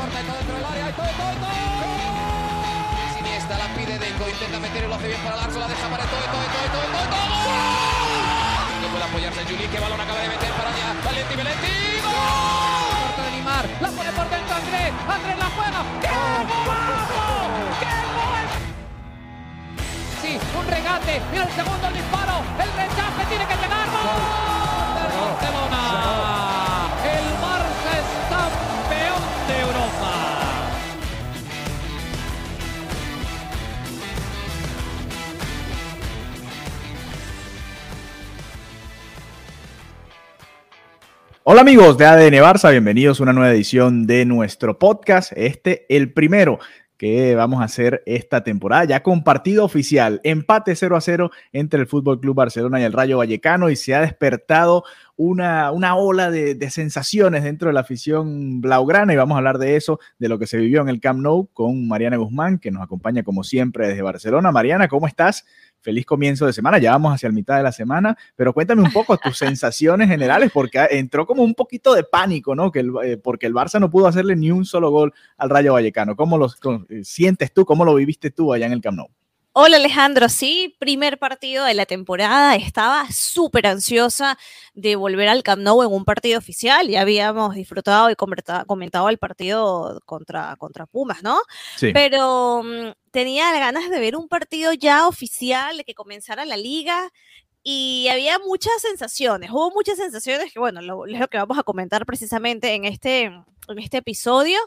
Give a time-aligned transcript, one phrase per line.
[0.00, 0.86] corta dentro del área.
[0.86, 1.52] ¡Ay, todo, todo, todo!
[3.16, 6.04] Siniestra la pide Deco, intenta meter y lo hace bien para Larso, la deja para
[6.04, 7.36] todo, todo, todo, todo, todo.
[8.80, 10.88] No puede apoyarse Juli, que balón acaba de meter para allá.
[11.04, 11.74] Valenti, Valenti.
[12.00, 12.16] ¡Gol!
[13.04, 14.90] Corta de Neymar, la pone por dentro Andrés.
[15.04, 15.80] Andrés la juega.
[16.00, 16.08] ¡Qué
[16.64, 17.24] golazo!
[17.80, 18.46] ¡Qué gol!
[20.22, 21.20] Sí, un regate.
[21.30, 22.36] Mira el segundo el disparo.
[22.56, 23.86] El rechace tiene que llegar.
[23.92, 24.20] ¡Gol!
[24.96, 26.29] Del Barcelona.
[41.52, 45.32] Hola amigos de ADN Barça, bienvenidos a una nueva edición de nuestro podcast.
[45.34, 46.60] Este, el primero
[46.96, 51.80] que vamos a hacer esta temporada, ya con partido oficial, empate 0 a 0 entre
[51.80, 54.84] el Fútbol Club Barcelona y el Rayo Vallecano y se ha despertado
[55.22, 59.58] una, una ola de, de, sensaciones dentro de la afición blaugrana y vamos a hablar
[59.58, 62.70] de eso, de lo que se vivió en el Camp Nou con Mariana Guzmán, que
[62.70, 64.50] nos acompaña como siempre desde Barcelona.
[64.50, 65.44] Mariana, ¿cómo estás?
[65.82, 68.92] Feliz comienzo de semana, ya vamos hacia el mitad de la semana, pero cuéntame un
[68.92, 72.72] poco tus sensaciones generales, porque entró como un poquito de pánico, ¿no?
[72.72, 75.74] Que el, eh, porque el Barça no pudo hacerle ni un solo gol al Rayo
[75.74, 76.16] Vallecano.
[76.16, 76.48] ¿Cómo lo
[77.02, 77.66] sientes tú?
[77.66, 79.08] ¿Cómo lo viviste tú allá en el Camp Nou?
[79.52, 84.38] Hola Alejandro, sí, primer partido de la temporada, estaba súper ansiosa
[84.74, 89.18] de volver al Camp Nou en un partido oficial, ya habíamos disfrutado y comentado el
[89.18, 91.40] partido contra, contra Pumas, ¿no?
[91.76, 91.90] Sí.
[91.92, 97.10] Pero um, tenía ganas de ver un partido ya oficial, de que comenzara la liga,
[97.64, 101.64] y había muchas sensaciones, hubo muchas sensaciones que, bueno, lo, es lo que vamos a
[101.64, 104.60] comentar precisamente en este, en este episodio,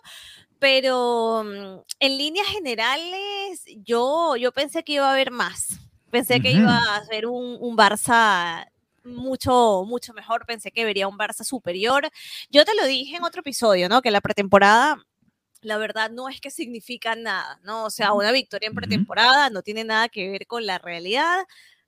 [0.64, 5.78] pero mm, en líneas generales yo, yo pensé que iba a haber más.
[6.10, 8.66] Pensé que iba a ser un, un, Barça
[9.04, 10.46] mucho, mucho mejor.
[10.46, 12.10] Pensé que vería un Barça superior.
[12.50, 14.02] Yo te lo dije en otro episodio, ¿no?
[14.02, 15.06] Que la pretemporada,
[15.60, 17.84] la verdad, no es que significa nada, ¿no?
[17.84, 21.44] O sea, una victoria en pretemporada no tiene nada que ver con la realidad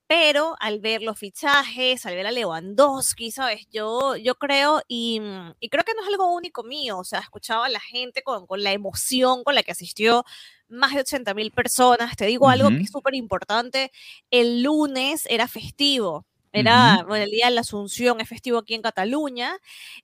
[0.08, 3.68] pero al ver los fichajes, al ver a Lewandowski, ¿sabes?
[3.72, 5.20] Yo, yo creo, y,
[5.60, 8.46] y, creo que no es algo único mío, o sea, escuchaba a la gente con,
[8.46, 10.24] con la emoción con la que asistió
[10.68, 12.16] más de 80 mil personas.
[12.16, 12.54] Te digo uh -huh.
[12.54, 13.92] algo que es súper importante,
[14.30, 16.26] el lunes era festivo.
[16.52, 19.58] Era bueno, el día de la Asunción, es festivo aquí en Cataluña,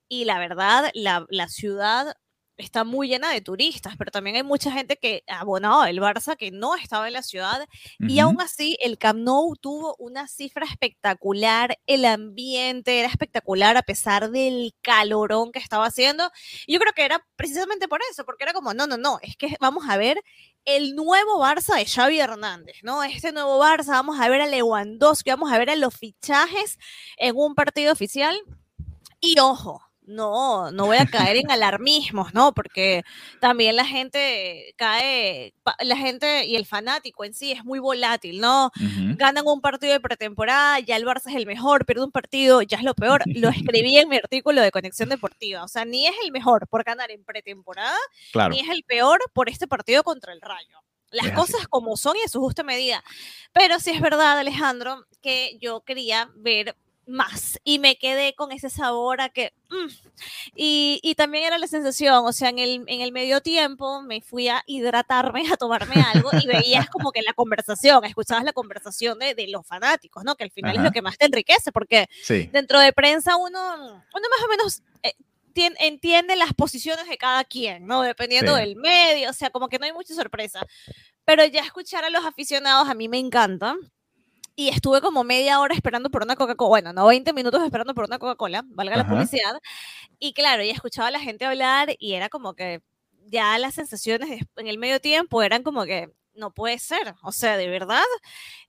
[0.09, 2.17] y la verdad, la, la ciudad
[2.63, 6.51] está muy llena de turistas, pero también hay mucha gente que abonado el Barça que
[6.51, 8.11] no estaba en la ciudad uh -huh.
[8.11, 13.81] y aún así el Camp Nou tuvo una cifra espectacular, el ambiente era espectacular a
[13.81, 16.29] pesar del calorón que estaba haciendo.
[16.65, 19.35] Y yo creo que era precisamente por eso, porque era como, no, no, no, es
[19.35, 20.21] que vamos a ver
[20.65, 23.03] el nuevo Barça de Xavi Hernández, ¿no?
[23.03, 26.77] Este nuevo Barça, vamos a ver a Lewandowski, vamos a ver a los fichajes
[27.17, 28.39] en un partido oficial.
[29.19, 32.53] Y ojo, no, no voy a caer en alarmismos, ¿no?
[32.53, 33.03] Porque
[33.39, 38.65] también la gente cae, la gente y el fanático en sí es muy volátil, ¿no?
[38.67, 39.17] Uh -huh.
[39.17, 42.77] Ganan un partido de pretemporada, ya el Barça es el mejor, pierde un partido, ya
[42.77, 43.23] es lo peor.
[43.25, 45.63] Lo escribí en mi artículo de Conexión Deportiva.
[45.63, 47.97] O sea, ni es el mejor por ganar en pretemporada,
[48.31, 48.53] claro.
[48.53, 51.67] ni es el peor por este partido contra el Rayo las es cosas así.
[51.69, 53.03] como son y en su justa medida.
[53.53, 56.75] Pero sí es verdad, Alejandro, que yo quería ver
[57.07, 59.87] más y me quedé con ese sabor a que mm.
[60.55, 64.21] y, y, también era la sensación o sea en el, en el medio tiempo me
[64.21, 69.19] fui a hidratarme a tomarme algo y veías como que la conversación escuchabas la conversación
[69.19, 70.81] de, de los fanáticos no que al final Ajá.
[70.81, 72.49] es lo que más te enriquece porque sí.
[72.53, 75.15] dentro de prensa uno uno más o menos eh,
[75.53, 78.03] entiende las posiciones de cada quien, ¿no?
[78.03, 78.61] Dependiendo sí.
[78.61, 80.65] del medio, o sea, como que no hay mucha sorpresa.
[81.25, 83.75] Pero ya escuchar a los aficionados a mí me encanta
[84.61, 88.05] y estuve como media hora esperando por una Coca-Cola, bueno, no 20 minutos esperando por
[88.05, 89.03] una Coca-Cola, valga Ajá.
[89.03, 89.59] la publicidad.
[90.19, 92.81] Y claro, ya escuchaba a la gente hablar y era como que
[93.25, 97.57] ya las sensaciones en el medio tiempo eran como que no puede ser, o sea,
[97.57, 98.03] de verdad,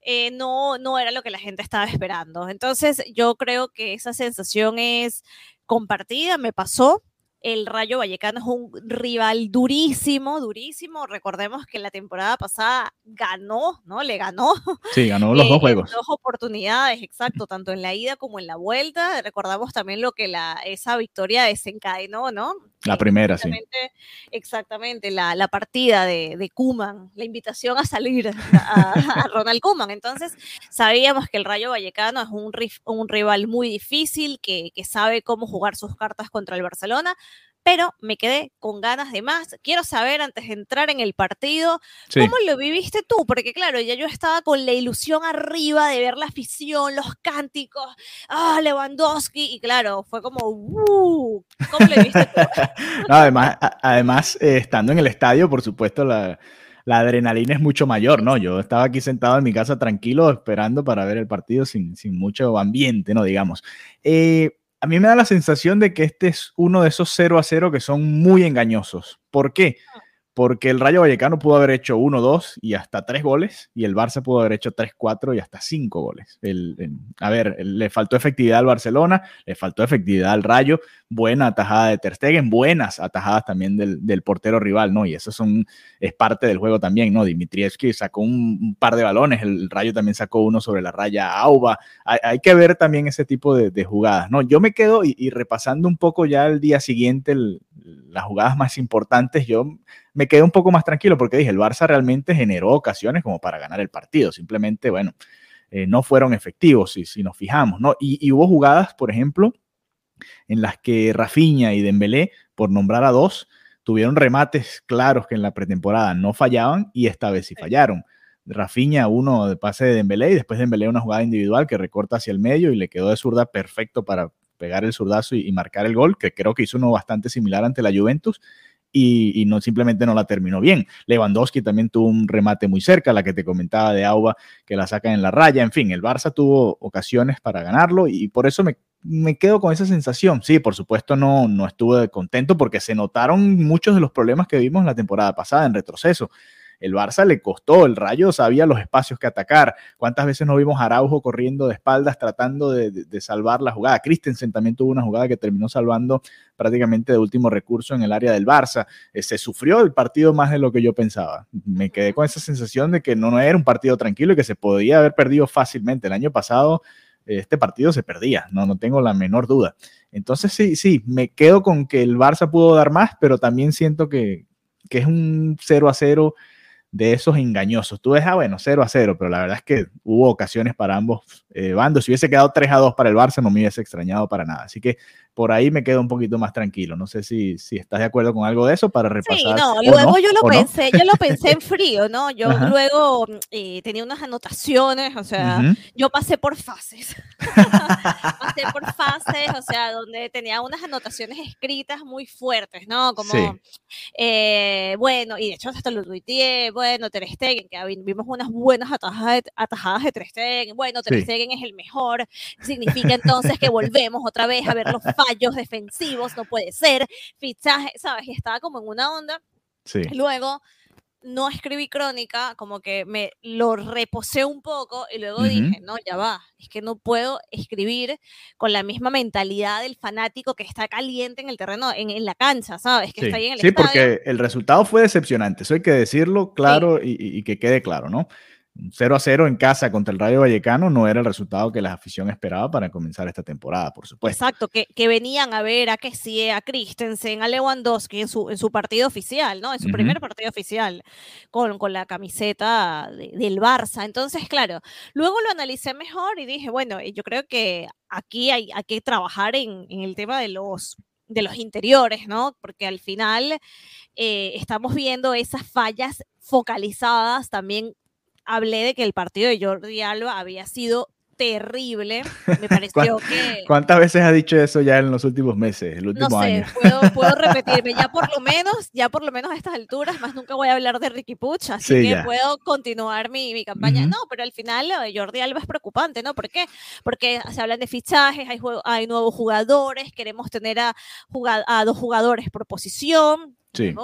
[0.01, 2.49] eh, no, no era lo que la gente estaba esperando.
[2.49, 5.23] Entonces, yo creo que esa sensación es
[5.67, 7.03] compartida, me pasó,
[7.43, 11.05] el Rayo Vallecano es un rival durísimo, durísimo.
[11.05, 14.01] Recordemos que la temporada pasada ganó, ¿no?
[14.01, 14.53] Le ganó.
[14.93, 15.91] Sí, ganó los eh, dos juegos.
[15.91, 19.21] Dos oportunidades, exacto, tanto en la ida como en la vuelta.
[19.21, 22.53] Recordamos también lo que la, esa victoria desencadenó, ¿no?
[22.85, 23.49] La primera, sí.
[24.31, 28.33] Exactamente, la, la partida de, de Kuman, la invitación a salir a,
[28.93, 28.93] a
[29.33, 29.91] Ronald Kuman.
[29.91, 30.33] Entonces,
[30.69, 32.51] sabíamos que el Rayo Vallecano es un,
[32.85, 37.15] un rival muy difícil, que, que sabe cómo jugar sus cartas contra el Barcelona
[37.63, 39.55] pero me quedé con ganas de más.
[39.63, 41.79] Quiero saber, antes de entrar en el partido,
[42.13, 43.25] ¿cómo lo viviste tú?
[43.25, 47.87] Porque claro, ya yo estaba con la ilusión arriba de ver la afición, los cánticos,
[48.27, 52.41] ah, Lewandowski, y claro, fue como, uh, ¿cómo lo viviste tú?
[53.09, 56.37] además, además eh, estando en el estadio, por supuesto, la,
[56.83, 58.35] la, adrenalina es mucho mayor, ¿no?
[58.35, 62.17] Yo estaba aquí sentado en mi casa tranquilo, esperando para ver el partido sin, sin
[62.19, 63.23] mucho ambiente, ¿no?
[63.23, 63.63] Digamos.
[64.03, 67.39] Eh, a mí me da la sensación de que este es uno de esos 0
[67.39, 69.21] a 0 que son muy engañosos.
[69.31, 69.77] ¿Por qué?
[69.95, 70.02] Ah
[70.33, 73.95] porque el Rayo Vallecano pudo haber hecho 1, 2 y hasta 3 goles, y el
[73.95, 76.39] Barça pudo haber hecho 3, 4 y hasta 5 goles.
[77.19, 81.97] a ver, le faltó efectividad al Barcelona, le faltó efectividad al Rayo, buena atajada de
[81.99, 85.05] Ter Stegen, buenas atajadas también del, portero rival, ¿no?
[85.05, 85.65] Y eso son,
[85.99, 87.25] es parte del juego también, ¿no?
[87.25, 91.77] Dimitrievski sacó un, par de balones, el Rayo también sacó uno sobre la raya Auba.
[92.05, 94.41] Hay, que ver también ese tipo de, jugadas, ¿no?
[94.41, 99.45] Yo me quedo y, repasando un poco ya el día siguiente las jugadas más importantes,
[99.45, 99.77] yo
[100.13, 103.57] me quedé un poco más tranquilo porque dije, el Barça realmente generó ocasiones como para
[103.59, 104.31] ganar el partido.
[104.31, 105.13] Simplemente, bueno,
[105.71, 107.95] eh, no fueron efectivos si, si nos fijamos, ¿no?
[107.99, 109.53] Y, hubo jugadas, por ejemplo,
[110.47, 113.47] en las que Rafinha y Dembélé, por nombrar a dos,
[113.81, 118.03] tuvieron remates claros que en la pretemporada no fallaban y esta vez sí fallaron.
[118.45, 122.31] Rafinha uno de pase de Dembélé y después Dembélé una jugada individual que recorta hacia
[122.31, 125.87] el medio y le quedó de zurda perfecto para pegar el zurdazo y, y marcar
[125.87, 128.39] el gol, que creo que hizo uno bastante similar ante la Juventus
[128.93, 130.87] y, no simplemente no la terminó bien.
[131.07, 134.87] Lewandowski también tuvo un remate muy cerca, la que te comentaba de Auba, que la
[134.87, 135.63] saca en la raya.
[135.63, 139.73] En fin, el Barça tuvo ocasiones para ganarlo y por eso me, me quedo con
[139.73, 140.43] esa sensación.
[140.43, 144.59] Sí, por supuesto no, no estuve contento porque se notaron muchos de los problemas que
[144.59, 146.29] vimos la temporada pasada en retroceso
[146.79, 149.75] el Barça le costó, el Rayo sabía los espacios que atacar.
[149.97, 153.99] ¿Cuántas veces no vimos a Araujo corriendo de espaldas tratando de, salvar la jugada?
[153.99, 156.21] Christensen también tuvo una jugada que terminó salvando
[156.55, 158.85] prácticamente de último recurso en el área del Barça.
[159.13, 161.47] Eh, se sufrió el partido más de lo que yo pensaba.
[161.65, 164.55] Me quedé con esa sensación de que no, era un partido tranquilo y que se
[164.55, 166.07] podía haber perdido fácilmente.
[166.07, 166.81] El año pasado
[167.25, 169.75] este partido se perdía, no, no tengo la menor duda.
[170.11, 174.09] Entonces sí, sí, me quedo con que el Barça pudo dar más, pero también siento
[174.09, 174.45] que,
[174.89, 176.35] que es un 0 a 0
[176.93, 177.99] de esos engañosos.
[177.99, 180.95] Tú ves, ah, bueno, 0 a 0, pero la verdad es que hubo ocasiones para
[180.95, 182.05] ambos eh, bandos.
[182.05, 184.63] Si hubiese quedado 3 a 2 para el Barça, no me hubiese extrañado para nada.
[184.63, 184.97] Así que
[185.33, 186.95] por ahí me quedo un poquito más tranquilo.
[186.95, 189.37] No sé si, si estás de acuerdo con algo de eso para repasar.
[189.37, 192.29] Sí, no, luego yo lo pensé, yo lo pensé en frío, ¿no?
[192.31, 197.15] Yo luego eh, tenía unas anotaciones, o sea, yo pasé por fases.
[197.55, 203.15] pasé por fases, o sea, donde tenía unas anotaciones escritas muy fuertes, ¿no?
[203.15, 203.57] Como,
[204.17, 208.91] eh, bueno, y de hecho hasta lo tuiteé, bueno, Ter Stegen, que vimos unas buenas
[208.91, 212.27] atajadas de, atajadas de Ter Stegen, bueno, Ter Stegen es el mejor,
[212.61, 217.07] significa entonces que volvemos otra vez a ver los fallos defensivos, no puede ser,
[217.37, 218.27] fichaje, ¿sabes?
[218.27, 219.41] Y estaba como en una onda.
[219.85, 220.01] Sí.
[220.13, 220.61] Luego
[221.23, 226.17] no escribí crónica, como que me lo reposé un poco y luego dije, no, ya
[226.17, 228.19] va, es que no puedo escribir
[228.57, 232.77] con la misma mentalidad del fanático que está caliente en el terreno, en, la cancha,
[232.77, 233.13] ¿sabes?
[233.13, 236.53] Que está ahí en el sí, porque el resultado fue decepcionante, eso hay que decirlo
[236.53, 238.27] claro y, que quede claro, ¿no?
[238.91, 241.93] 0 a 0 en casa contra el Rayo Vallecano no era el resultado que la
[241.93, 244.43] afición esperaba para comenzar esta temporada, por supuesto.
[244.43, 248.57] Exacto, que, que venían a ver a Kessie, a Christensen, a Lewandowski en su, en
[248.57, 249.73] su partido oficial, ¿no?
[249.73, 251.03] En su primer partido oficial
[251.51, 254.05] con, con la camiseta del Barça.
[254.05, 254.81] Entonces, claro,
[255.13, 259.55] luego lo analicé mejor y dije, bueno, yo creo que aquí hay, hay que trabajar
[259.55, 260.97] en, en el tema de los
[261.27, 262.55] de los interiores, ¿no?
[262.61, 263.57] Porque al final
[264.15, 267.93] eh, estamos viendo esas fallas focalizadas también
[268.45, 272.23] hablé de que el partido de Jordi Alba había sido terrible.
[272.61, 273.63] Me pareció que.
[273.67, 276.65] ¿Cuántas veces ha dicho eso ya en los últimos meses, el último no sé,
[277.13, 277.93] Puedo, repetirme.
[277.93, 280.73] Ya por lo menos, ya por lo menos a estas alturas, más nunca voy a
[280.73, 284.05] hablar de Ricky Puch, así que puedo continuar mi, mi campaña.
[284.05, 286.33] No, pero al final lo de Jordi Alba es preocupante, ¿no?
[286.33, 286.65] ¿Por qué?
[287.03, 290.95] Porque se hablan de fichajes, hay, hay nuevos jugadores, queremos tener a,
[291.67, 293.57] a dos jugadores por posición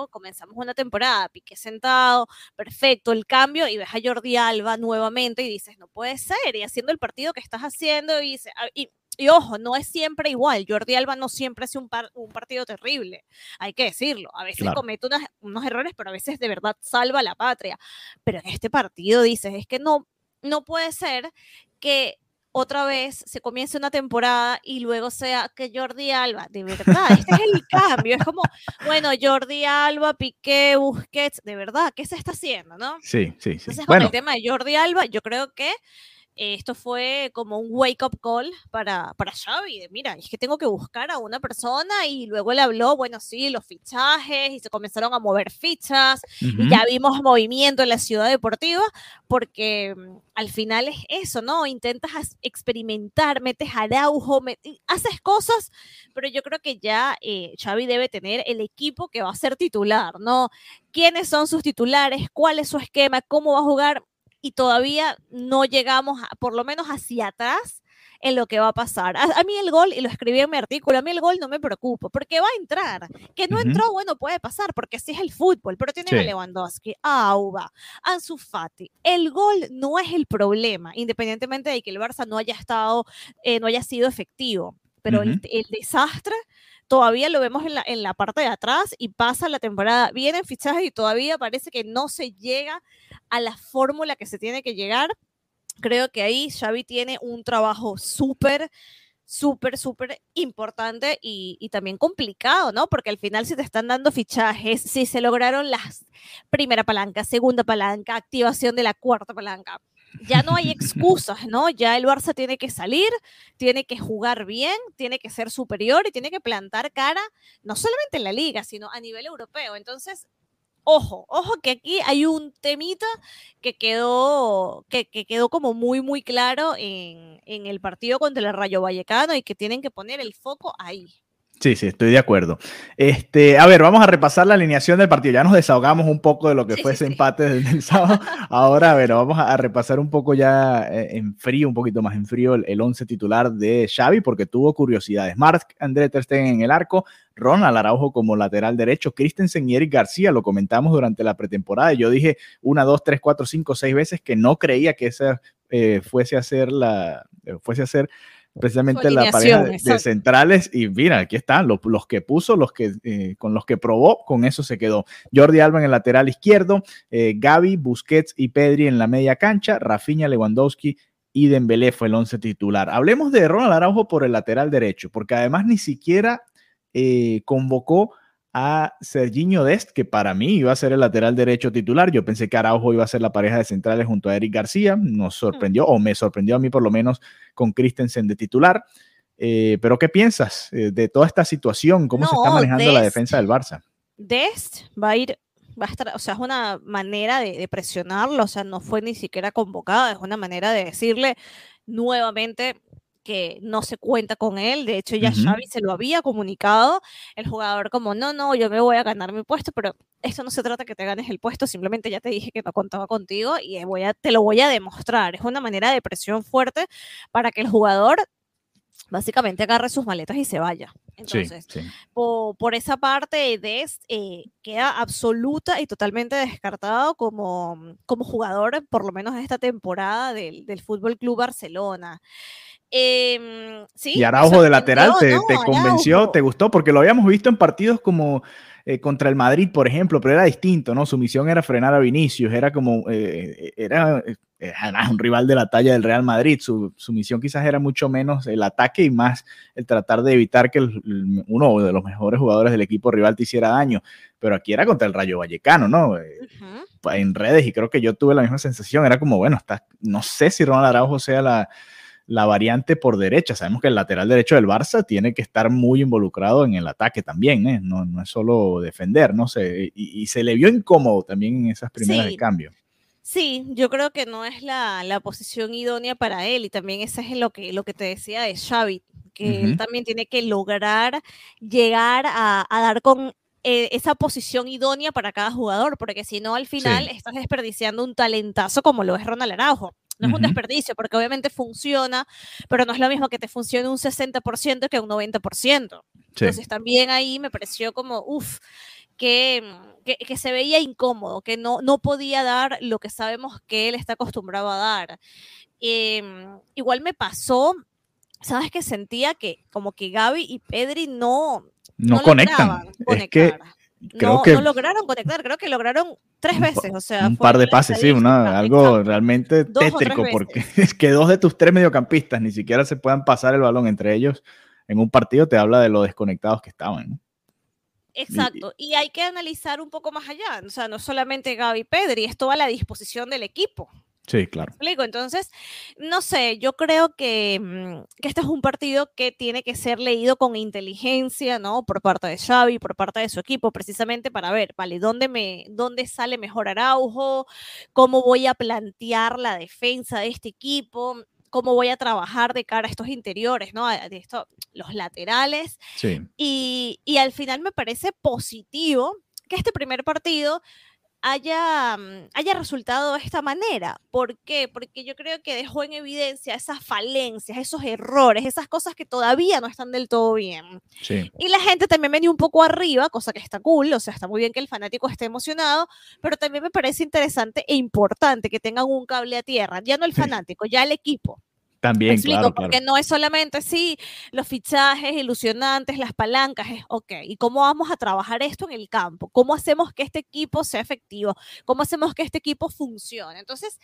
[0.09, 5.49] Comenzamos una temporada, piqué sentado, perfecto, el cambio, y ves a Jordi Alba nuevamente y
[5.49, 8.89] dices, no puede ser, y haciendo el partido que estás haciendo, y, dice, ah, y,
[9.29, 13.25] ojo, no es siempre igual, Jordi Alba no siempre hace un, un partido terrible,
[13.59, 15.07] hay que decirlo, a veces comete
[15.39, 17.77] unos errores, pero a veces de verdad salva la patria,
[18.23, 20.07] pero en este partido dices, es que no,
[20.41, 21.31] no puede ser
[21.79, 22.17] que
[22.51, 27.36] otra vez se comience una temporada y luego sea que Jordi Alba, de verdad, este
[27.36, 28.41] es el cambio, es como,
[28.86, 32.98] bueno, Jordi Alba, Piqué, Busquets, de verdad, ¿qué se está haciendo, no?
[33.01, 33.70] Sí, sí, sí.
[33.70, 35.72] Entonces, con el tema de Jordi Alba, yo creo que
[36.39, 40.58] esto fue como un wake up call para, para Xavi, de, mira, es que tengo
[40.58, 44.69] que buscar a una persona y luego le habló, bueno, sí, los fichajes y se
[44.69, 48.84] comenzaron a mover fichas y ya vimos movimiento en la ciudad deportiva
[49.27, 51.65] porque mm, al final es eso, ¿no?
[51.65, 54.41] Intentas experimentar, metes Araujo,
[54.88, 55.72] haces cosas,
[56.13, 59.58] pero yo creo que ya eh, Xavi debe tener el equipo que va a ser
[59.58, 60.50] titular, ¿no?
[60.91, 62.27] ¿Quiénes son sus titulares?
[62.31, 63.22] ¿Cuál es su esquema?
[63.22, 64.03] ¿Cómo va a jugar?
[64.41, 67.84] Y todavía no llegamos, por lo menos hacia atrás,
[68.22, 69.15] en lo que va a pasar.
[69.17, 71.48] A, mí el gol, y lo escribí en mi artículo, a mí el gol no
[71.48, 73.08] me preocupa, porque va a entrar.
[73.36, 76.96] Que no entró, bueno, puede pasar, porque así es el fútbol, pero tiene a Lewandowski,
[77.01, 77.72] a Auba,
[78.03, 78.91] a Ansu Fati.
[79.03, 83.05] El gol no es el problema, independientemente de que el Barça no haya estado,
[83.43, 86.36] eh, no haya sido efectivo, pero el, el desastre
[86.89, 90.12] todavía lo vemos en la, en la parte de atrás y pasa la temporada.
[90.12, 92.84] Vienen fichajes y todavía parece que no se llega
[93.29, 95.12] a la fórmula que se tiene que llegar.
[95.81, 98.69] Creo que ahí Xavi tiene un trabajo súper
[99.25, 102.88] súper, súper importante y, y, también complicado, ¿no?
[102.88, 106.03] Porque al final si te están dando fichajes, si se lograron las
[106.50, 109.79] primera palanca, segunda palanca, activación de la cuarta palanca,
[110.27, 111.69] ya no hay excusas, ¿no?
[111.69, 113.09] Ya el Barça tiene que salir,
[113.57, 117.21] tiene que jugar bien, tiene que ser superior y tiene que plantar cara,
[117.63, 119.75] no solamente en la liga, sino a nivel europeo.
[119.75, 120.27] Entonces,
[120.83, 123.05] ojo, ojo que aquí hay un temita
[123.61, 128.81] que quedó, que, quedó como muy, muy claro en, en el partido contra el Rayo
[128.81, 131.13] Vallecano y que tienen que poner el foco ahí.
[131.59, 132.57] Sí, sí, estoy de acuerdo.
[132.95, 135.33] Este, a ver, vamos a repasar la alineación del partido.
[135.33, 138.17] Ya nos desahogamos un poco de lo que fue ese empate del, sábado.
[138.49, 142.15] Ahora, a ver, vamos a, repasar un poco ya eh, en frío, un poquito más
[142.15, 145.35] en frío, el, once titular de Xavi, porque tuvo curiosidades.
[145.35, 147.03] Marc André Ter en el arco,
[147.35, 151.91] Ronald Araujo como lateral derecho, Christensen y Eric García, lo comentamos durante la pretemporada.
[151.91, 155.99] Yo dije una, dos, tres, cuatro, cinco, seis veces que no creía que esa eh,
[156.01, 158.09] fuese a ser la, eh, fuese a ser
[158.53, 162.94] precisamente la pareja de, centrales y mira, aquí están los, los que puso, los que
[163.03, 165.06] eh, con los que probó, con eso se quedó.
[165.34, 169.79] Jordi Alba en el lateral izquierdo, eh, Gaby, Busquets y Pedri en la media cancha,
[169.79, 170.98] Rafinha, Lewandowski
[171.32, 172.89] y Dembélé fue el once titular.
[172.89, 176.44] Hablemos de Ronald Araujo por el lateral derecho, porque además ni siquiera
[176.94, 178.13] eh, convocó
[178.53, 182.12] a Serginho Dest, que para mí iba a ser el lateral derecho titular.
[182.12, 184.96] Yo pensé que Araujo iba a ser la pareja de centrales junto a Eric García.
[184.96, 185.39] Nos mm.
[185.39, 187.22] sorprendió, o me sorprendió a mí por lo menos,
[187.53, 188.84] con Christensen de titular.
[189.38, 192.08] Eh, pero, ¿qué piensas eh, de toda esta situación?
[192.08, 193.82] ¿Cómo se está manejando la defensa del Barça?
[194.18, 195.39] Dest va a ir,
[195.82, 199.01] va a estar, o sea, es una manera de, de presionarlo, o sea, no fue
[199.01, 201.38] ni siquiera convocada, es una manera de decirle
[201.86, 202.75] nuevamente
[203.23, 204.85] que no se cuenta con él.
[204.85, 207.01] De hecho, ya Xavi se lo había comunicado.
[207.35, 210.51] El jugador como, no, no, yo me voy a ganar mi puesto, pero esto no
[210.51, 213.55] se trata que te ganes el puesto, simplemente ya te dije que no contaba contigo
[213.61, 215.35] y voy a, te lo voy a demostrar.
[215.35, 216.85] Es una manera de presión fuerte
[217.31, 218.17] para que el jugador
[219.09, 220.93] básicamente agarre sus maletas y se vaya.
[221.15, 221.67] Entonces,
[222.13, 229.11] Por, esa parte, Des eh, queda absoluta y totalmente descartado como, como jugador, por lo
[229.11, 232.21] menos en esta temporada del, del Fútbol Club Barcelona.
[232.91, 236.29] Em, y Araujo de lateral, te, convenció?
[236.29, 236.71] ¿Te gustó?
[236.71, 238.41] Porque lo habíamos visto en partidos como
[238.89, 241.05] eh, contra el Madrid, por ejemplo, pero era distinto, ¿no?
[241.05, 244.24] Su misión era frenar a Vinicius, era como, eh, era,
[245.12, 248.63] un rival de la talla del Real Madrid, su, misión quizás era mucho menos el
[248.63, 253.12] ataque y más el tratar de evitar que uno de los mejores jugadores del equipo
[253.12, 254.01] rival te hiciera daño,
[254.39, 256.17] pero aquí era contra el Rayo Vallecano, ¿no?
[256.17, 256.39] Eh,
[257.13, 260.24] en redes y creo que yo tuve la misma sensación, era como, bueno, está, no
[260.24, 261.69] sé si Ronald Araujo sea la
[262.29, 263.55] la variante por derecha.
[263.55, 267.24] Sabemos que el lateral derecho del Barça tiene que estar muy involucrado en el ataque
[267.24, 267.79] también, ¿eh?
[267.81, 271.89] no, no, es solo defender, no sé, y, se le vio incómodo también en esas
[271.89, 272.71] primeras de cambio.
[273.24, 277.21] Sí, yo creo que no es la, la, posición idónea para él y también eso
[277.21, 281.21] es lo que, lo que te decía de Xavi, que él también tiene que lograr
[281.59, 283.33] llegar a, a dar con
[283.63, 288.15] eh, esa posición idónea para cada jugador, porque si no al final estás desperdiciando un
[288.15, 289.95] talentazo como lo es Ronald Araujo.
[290.19, 292.27] No es un desperdicio, porque obviamente funciona,
[292.67, 296.03] pero no es lo mismo que te funcione un 60% que un 90%.
[296.27, 298.59] Entonces también ahí me pareció como, uff,
[299.17, 299.63] que,
[300.05, 304.13] que, se veía incómodo, que no, no podía dar lo que sabemos que él está
[304.13, 305.19] acostumbrado a dar.
[305.81, 307.75] Em, igual me pasó,
[308.41, 308.71] ¿sabes?
[308.71, 311.65] Que sentía que como que Gaby y Pedri no...
[311.97, 312.88] No, conectan.
[313.07, 313.59] Es que
[314.00, 318.00] no, no, lograron conectar, creo que lograron tres veces, o sea, un par de pases,
[318.00, 322.86] sí, una, algo realmente tétrico, porque es que dos de tus tres mediocampistas ni siquiera
[322.86, 324.44] se puedan pasar el balón entre ellos
[324.88, 327.20] en un partido, te habla de lo desconectados que estaban.
[328.13, 332.25] Exacto, y, hay que analizar un poco más allá, o sea, no solamente Gaby Pedri,
[332.25, 333.89] esto va a la disposición del equipo.
[334.29, 334.69] Sí, claro.
[334.71, 335.01] explico?
[335.01, 335.50] Entonces,
[335.98, 340.00] no sé, yo creo que, mm, que este es un partido que tiene que ser
[340.00, 341.83] leído con inteligencia, ¿no?
[341.83, 345.65] Por parte de Xavi, por parte de su equipo, precisamente para ver, vale, ¿dónde, me,
[345.69, 347.48] dónde sale mejor Araujo?
[347.91, 351.24] ¿Cómo voy a plantear la defensa de este equipo?
[351.50, 353.88] ¿Cómo voy a trabajar de cara a estos interiores, ¿no?
[353.88, 355.79] De esto, los laterales.
[355.95, 356.21] Sí.
[356.38, 359.15] Y, y al final me parece positivo
[359.48, 360.62] que este primer partido
[361.21, 363.97] haya, mm, haya resultado de esta manera.
[364.11, 364.67] ¿Por qué?
[364.67, 369.59] Porque yo creo que dejó en evidencia esas falencias, esos errores, esas cosas que todavía
[369.61, 370.81] no están del todo bien.
[371.01, 371.29] Sí.
[371.38, 374.27] Y la gente también venía un poco arriba, cosa que está cool, o sea, está
[374.27, 375.88] muy bien que el fanático esté emocionado,
[376.21, 380.05] pero también me parece interesante e importante que tengan un cable a tierra, ya no
[380.05, 380.21] el Sí.
[380.21, 381.41] fanático, ya el equipo.
[381.79, 382.71] También, explico, claro, claro.
[382.71, 383.98] porque no es solamente sí,
[384.31, 387.12] los fichajes ilusionantes, las palancas, es ok.
[387.24, 389.29] ¿Y cómo vamos a trabajar esto en el campo?
[389.29, 391.36] ¿Cómo hacemos que este equipo sea efectivo?
[391.65, 393.39] ¿Cómo hacemos que este equipo funcione?
[393.39, 393.79] Entonces,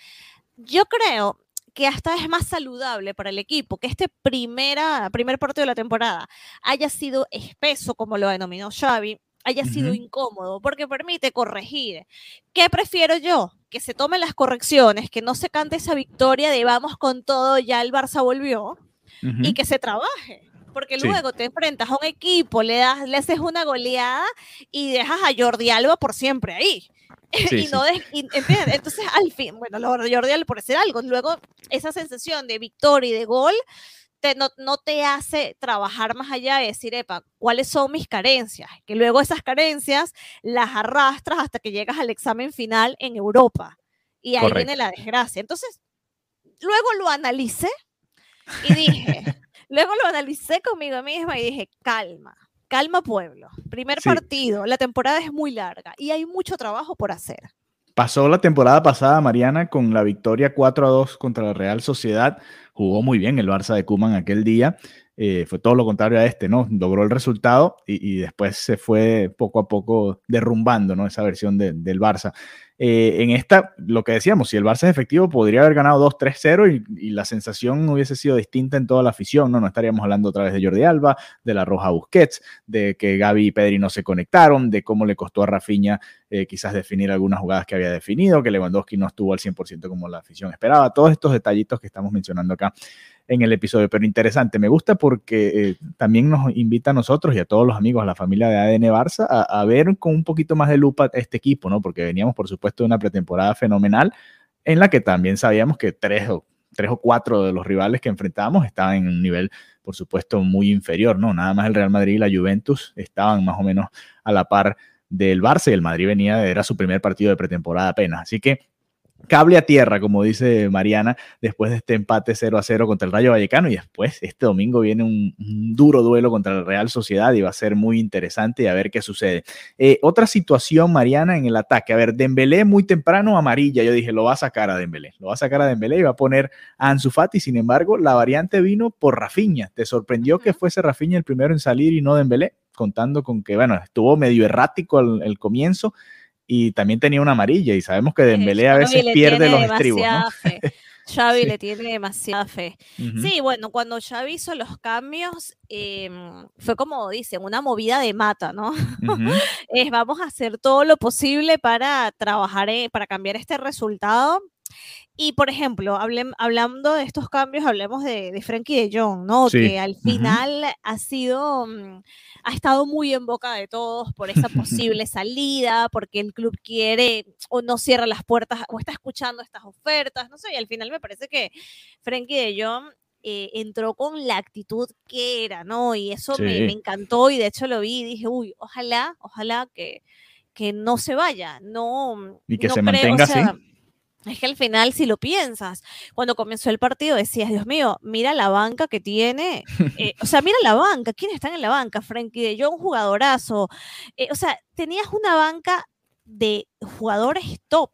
[0.58, 1.40] yo creo
[1.74, 5.76] que hasta es más saludable para el equipo que este primera, primer partido de la
[5.76, 6.28] temporada
[6.64, 9.96] haya sido espeso, como lo denominó Xavi, haya sido Ujú.
[9.96, 12.06] incómodo, porque permite corregir.
[12.54, 13.52] ¿Qué prefiero yo?
[13.76, 17.60] Que se tomen las correcciones, que no se cante esa victoria de vamos con todo,
[17.60, 18.78] ya el Barça volvió,
[19.22, 20.50] y que se trabaje.
[20.74, 21.06] Porque Sí.
[21.06, 24.24] luego te enfrentas a un equipo, le, das, le haces una goleada
[24.72, 26.88] y dejas a Jordi Alba por siempre ahí.
[27.50, 28.26] Sí, y no des- y-.
[28.68, 31.36] Entonces, al fin, bueno, lo de Jordi Alba por decir algo, luego
[31.70, 33.54] esa sensación de victoria y de gol
[34.20, 38.70] te, no, no te hace trabajar más allá de decir, epa, ¿cuáles son mis carencias?
[38.86, 43.78] Que luego esas carencias las arrastras hasta que llegas al examen final en Europa.
[44.22, 44.58] Y ahí Correcto.
[44.58, 45.40] viene la desgracia.
[45.40, 45.80] Entonces,
[46.62, 47.70] luego lo analicé
[48.64, 49.22] y dije,
[49.70, 52.36] luego lo analicé conmigo misma y dije, calma,
[52.68, 53.50] calma pueblo.
[53.70, 54.10] Primer Sí.
[54.10, 57.52] partido, la temporada es muy larga y hay mucho trabajo por hacer.
[57.96, 62.40] Pasó la temporada pasada, Mariana, con la victoria 4 a 2 contra la Real Sociedad.
[62.74, 64.76] Jugó muy bien el Barça de Kuman aquel día.
[65.18, 66.68] Eh, fue todo lo contrario a este, ¿no?
[66.70, 71.08] Logró el resultado y, después se fue poco a poco derrumbando, ¿no?
[71.08, 72.34] Esa versión de- del Barça.
[72.78, 76.68] Eh, en esta, lo que decíamos, si el Barça es efectivo, podría haber ganado 2-3-0
[76.68, 79.62] y, y la sensación hubiese sido distinta en toda la afición, ¿no?
[79.62, 83.48] No estaríamos hablando otra vez de Jordi Alba, de la Roja Busquets, de que Gaby
[83.48, 87.40] y Pedri no se conectaron, de cómo le costó a Rafinha eh, quizás definir algunas
[87.40, 91.12] jugadas que había definido, que Lewandowski no estuvo al 100% como la afición esperaba, todos
[91.12, 92.74] estos detallitos que estamos mencionando acá
[93.28, 97.40] en el episodio, pero interesante, me gusta porque eh, también nos invita a nosotros y
[97.40, 100.56] a todos los amigos, a la familia de ADN Barça, a, ver con un poquito
[100.56, 101.82] más de lupa este equipo, ¿no?
[101.82, 104.14] Porque veníamos, por supuesto, de una pretemporada fenomenal
[104.64, 108.10] en la que también sabíamos que tres o, tres o cuatro de los rivales que
[108.10, 109.50] enfrentábamos estaban en un nivel,
[109.82, 111.34] por supuesto, muy inferior, ¿no?
[111.34, 113.88] Nada más el Real Madrid y la Juventus estaban más o menos
[114.24, 114.78] a la par
[115.10, 118.22] del Barça y el Madrid venía, era su primer partido de pretemporada apenas.
[118.22, 118.60] Así que
[119.28, 123.12] cable a tierra, como dice Mariana, después de este empate 0 a 0 contra el
[123.12, 127.34] Rayo Vallecano y después este domingo viene un, un duro duelo contra la Real Sociedad
[127.34, 129.44] y va a ser muy interesante y a ver qué sucede.
[129.78, 131.94] Eh, otra situación, Mariana, en el ataque.
[131.94, 135.28] A ver, Dembélé muy temprano amarilla, yo dije, lo va a sacar a Dembélé, lo
[135.28, 138.14] va a sacar a Dembélé y va a poner a Ansu Fati, sin embargo, la
[138.14, 139.72] variante vino por Rafinha.
[139.74, 142.56] ¿Te sorprendió que fuese Rafinha el primero en salir y no Dembélé?
[142.76, 145.94] Contando con que, bueno, estuvo medio errático el, el comienzo,
[146.48, 150.02] y también tenía una amarilla y sabemos que Dembélé a Xavi veces pierde los estribos,
[150.02, 150.32] ¿no?
[150.32, 150.60] fe.
[151.08, 151.46] Xavi Sí.
[151.48, 152.78] le tiene demasiada fe.
[152.98, 153.20] Ujú.
[153.22, 158.54] Sí, bueno, cuando Xavi hizo los cambios, em, fue como dicen, una movida de mata,
[158.54, 158.70] ¿no?
[158.70, 158.76] Ujú.
[159.70, 164.42] Es vamos a hacer todo lo posible para trabajar, eh, para cambiar este resultado.
[165.18, 169.50] Y, por ejemplo, hablando de estos cambios, hablemos de, de Frankie de Jong, ¿no?
[169.50, 172.04] Sí, Que al final ha sido, mm,
[172.44, 174.50] ha estado muy en boca de todos por esa
[174.94, 179.64] posible salida, porque el club quiere o no cierra las puertas o está escuchando estas
[179.64, 181.50] ofertas, no sé, y al final me parece que
[182.02, 182.88] Frankie de Jong
[183.24, 185.96] eh, entró con la actitud que era, ¿no?
[185.96, 190.04] Y eso me, encantó y de hecho lo vi y dije, uy, ojalá, ojalá que,
[190.54, 192.42] que no se vaya, no.
[192.48, 193.40] Y que no se creo, o mantenga así.
[194.26, 195.84] Es que al final, si lo piensas,
[196.14, 199.64] cuando comenzó el partido decías, Dios mío, mira la banca que tiene.
[199.98, 201.14] eh, o sea, mira la banca.
[201.14, 202.02] ¿Quiénes están en la banca?
[202.02, 203.70] Frankie de Jong, jugadorazo.
[204.18, 205.86] Eh, o sea, tenías una banca
[206.26, 207.90] de jugadores top.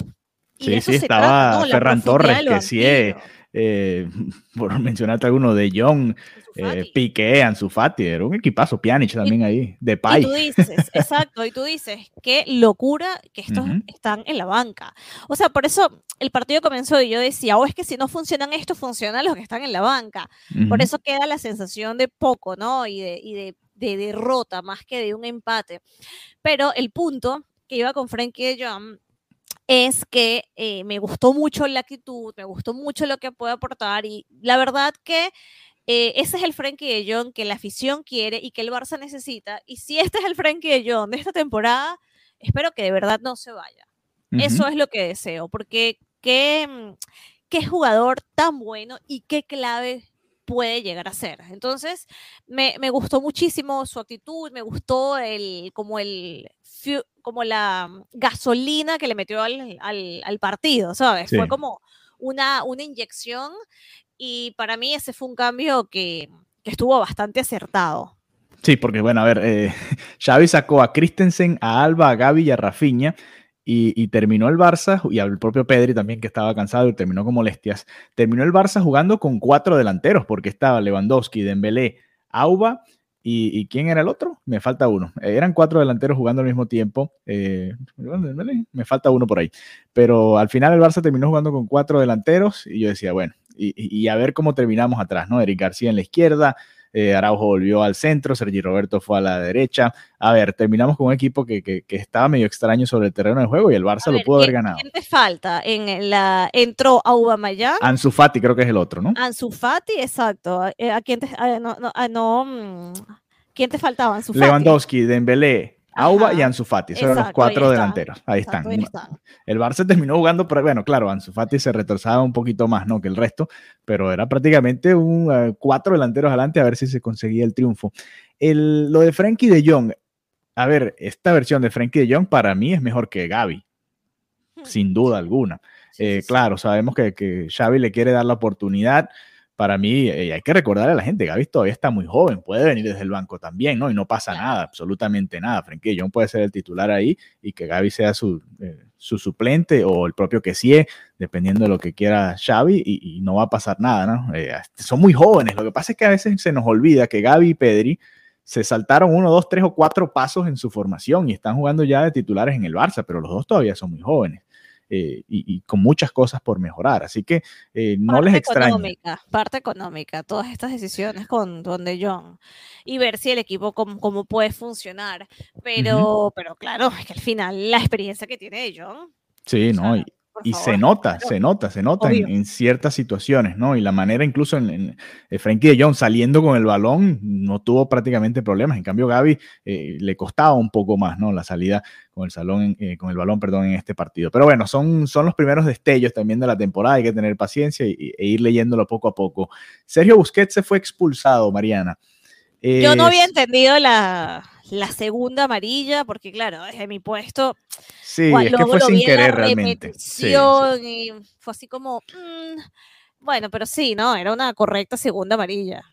[0.57, 1.65] Y Sí, de eso sí, se estaba trata, ¿no?
[1.65, 3.15] La Ferran Torres, que sí es,
[3.53, 4.09] eh,
[4.55, 6.15] por mencionarte alguno, de Jong,
[6.55, 6.91] eh.
[6.93, 10.21] Piqué, Ansu Fati, era un equipazo, Pjanic también ahí, Y Depay.
[10.23, 13.83] tú dices, exacto, y tú dices, qué locura que estos Ujú.
[13.87, 14.93] están en la banca.
[15.29, 18.07] O sea, por eso el partido comenzó y yo decía, o es que si no
[18.07, 20.29] funcionan estos, funcionan los que están en la banca.
[20.67, 20.83] Por Ujú.
[20.83, 22.85] eso queda la sensación de poco, ¿no?
[22.87, 25.81] Y de, y de, de derrota más que de un empate.
[26.41, 28.97] Pero el punto que iba con Frankie de Jong
[29.67, 34.05] es que eh, me gustó mucho la actitud, me gustó mucho lo que puede aportar
[34.05, 35.29] y la verdad que
[35.87, 38.99] eh, ese es el Frankie de Jong que la afición quiere y que el Barça
[38.99, 39.61] necesita.
[39.65, 41.97] Y si este es el Frankie de Jong de esta temporada,
[42.39, 43.87] espero que de verdad no se vaya.
[44.31, 46.93] Eso es lo que deseo, porque qué, mm,
[47.49, 50.09] qué jugador tan bueno y qué clave
[50.45, 51.41] puede llegar a ser.
[51.49, 52.07] Entonces,
[52.47, 56.49] me, me, gustó muchísimo su actitud, me gustó el, como, el,
[57.21, 61.29] como la gasolina que le metió al, al, al partido, ¿sabes?
[61.29, 61.81] Fue como
[62.17, 63.51] una, una inyección
[64.23, 66.29] y para mí ese fue un cambio que,
[66.63, 68.17] que estuvo bastante acertado.
[68.61, 69.73] Sí, porque bueno, a ver, eh,
[70.23, 73.15] Xavi sacó a Christensen, a Alba, a Gaby y a Rafinha.
[73.63, 77.33] Y, terminó el Barça, y al propio Pedri también que estaba cansado y terminó con
[77.33, 82.83] molestias, terminó el Barça jugando con cuatro delanteros, porque estaba Lewandowski, Dembélé, Auba
[83.23, 84.41] y, ¿quién era el otro?
[84.45, 85.13] Me falta uno.
[85.21, 87.13] Eh, eran cuatro delanteros jugando al mismo tiempo.
[87.25, 87.73] Eh,
[88.73, 89.51] me falta uno por ahí.
[89.93, 94.07] Pero al final el Barça terminó jugando con cuatro delanteros y yo decía, bueno, y,
[94.07, 95.41] a ver cómo terminamos atrás, ¿no?
[95.41, 96.55] Eric García en la izquierda,
[96.93, 99.93] eh, Araujo volvió al centro, Sergi Roberto fue a la derecha.
[100.19, 103.47] A ver, terminamos con un equipo que, que, estaba medio extraño sobre el terreno de
[103.47, 104.77] juego y el Barça lo pudo haber ganado.
[104.79, 105.61] ¿Quién te falta?
[105.63, 107.77] En la, entró Aubameyang.
[107.81, 109.13] Ansu Fati creo que es el otro, ¿no?
[109.15, 110.69] Ansu Fati, exacto.
[110.77, 111.29] Eh, ¿A quién te,
[111.61, 112.93] no, no, no, mm,
[113.53, 114.17] ¿Quién te faltaba?
[114.17, 114.45] Ansu Fati.
[114.45, 118.21] Lewandowski, Dembélé, Auba y Ansu Fati, esos eran los cuatro delanteros.
[118.25, 118.65] Ahí están.
[119.45, 123.01] El Barça terminó jugando, pero bueno, claro, Ansu Fati se retrasaba un poquito más ¿no?
[123.01, 123.49] que el resto,
[123.83, 127.91] pero era prácticamente un eh, cuatro delanteros adelante a ver si se conseguía el triunfo.
[128.39, 129.91] El, lo de Frankie de Jong,
[130.55, 133.65] a ver, esta versión de Frankie de Jong para mí es mejor que Gaby,
[134.55, 134.65] hmm.
[134.65, 135.59] sin duda alguna.
[135.97, 139.09] Eh, claro, sabemos que, que Xavi le quiere dar la oportunidad
[139.61, 142.65] para mí eh, hay que recordar a la gente, Gaby todavía está muy joven, puede
[142.65, 143.91] venir desde el banco también, ¿no?
[143.91, 145.61] Y no pasa nada, absolutamente nada.
[145.61, 149.83] Frenkie John puede ser el titular ahí y que Gaby sea su, eh, su suplente
[149.85, 150.83] o el propio que sí,
[151.19, 154.33] dependiendo de lo que quiera Xavi, y, no va a pasar nada, ¿no?
[154.33, 155.55] Eh, son muy jóvenes.
[155.55, 157.99] Lo que pasa es que a veces se nos olvida que Gaby y Pedri
[158.43, 162.03] se saltaron uno, dos, tres o cuatro pasos en su formación y están jugando ya
[162.03, 164.41] de titulares en el Barça, pero los dos todavía son muy jóvenes.
[164.93, 167.03] Eh, y, con muchas cosas por mejorar.
[167.03, 168.75] Así que eh, no les extraña.
[169.29, 172.37] Parte económica, todas estas decisiones con donde John
[172.83, 175.29] y ver si el equipo cómo, puede funcionar.
[175.63, 179.13] Pero, pero claro, es que al final la experiencia que tiene de John.
[179.45, 180.03] Sí, no, y
[180.53, 183.75] se nota, se nota, se nota en, ciertas situaciones, ¿no?
[183.75, 184.97] Y la manera incluso en, en
[185.29, 188.77] eh, Frankie de Jong saliendo con el balón no tuvo prácticamente problemas.
[188.77, 191.31] En cambio, Gaby eh, le costaba un poco más, ¿no?
[191.31, 194.31] La salida con el, salón, eh, con el balón, perdón, en este partido.
[194.31, 196.95] Pero bueno, son, son los primeros destellos también de la temporada.
[196.95, 199.49] Hay que tener paciencia e ir leyéndolo poco a poco.
[199.85, 201.97] Sergio Busquets se fue expulsado, Mariana.
[202.61, 207.55] Yo no había entendido la, la segunda amarilla, porque claro, desde mi puesto.
[208.01, 209.93] Sí, es que fue sin querer realmente.
[209.97, 211.99] Sí, Y fue así como.
[212.13, 212.59] Mm,
[213.19, 214.15] bueno, pero sí, ¿no?
[214.15, 215.83] Era una correcta segunda amarilla.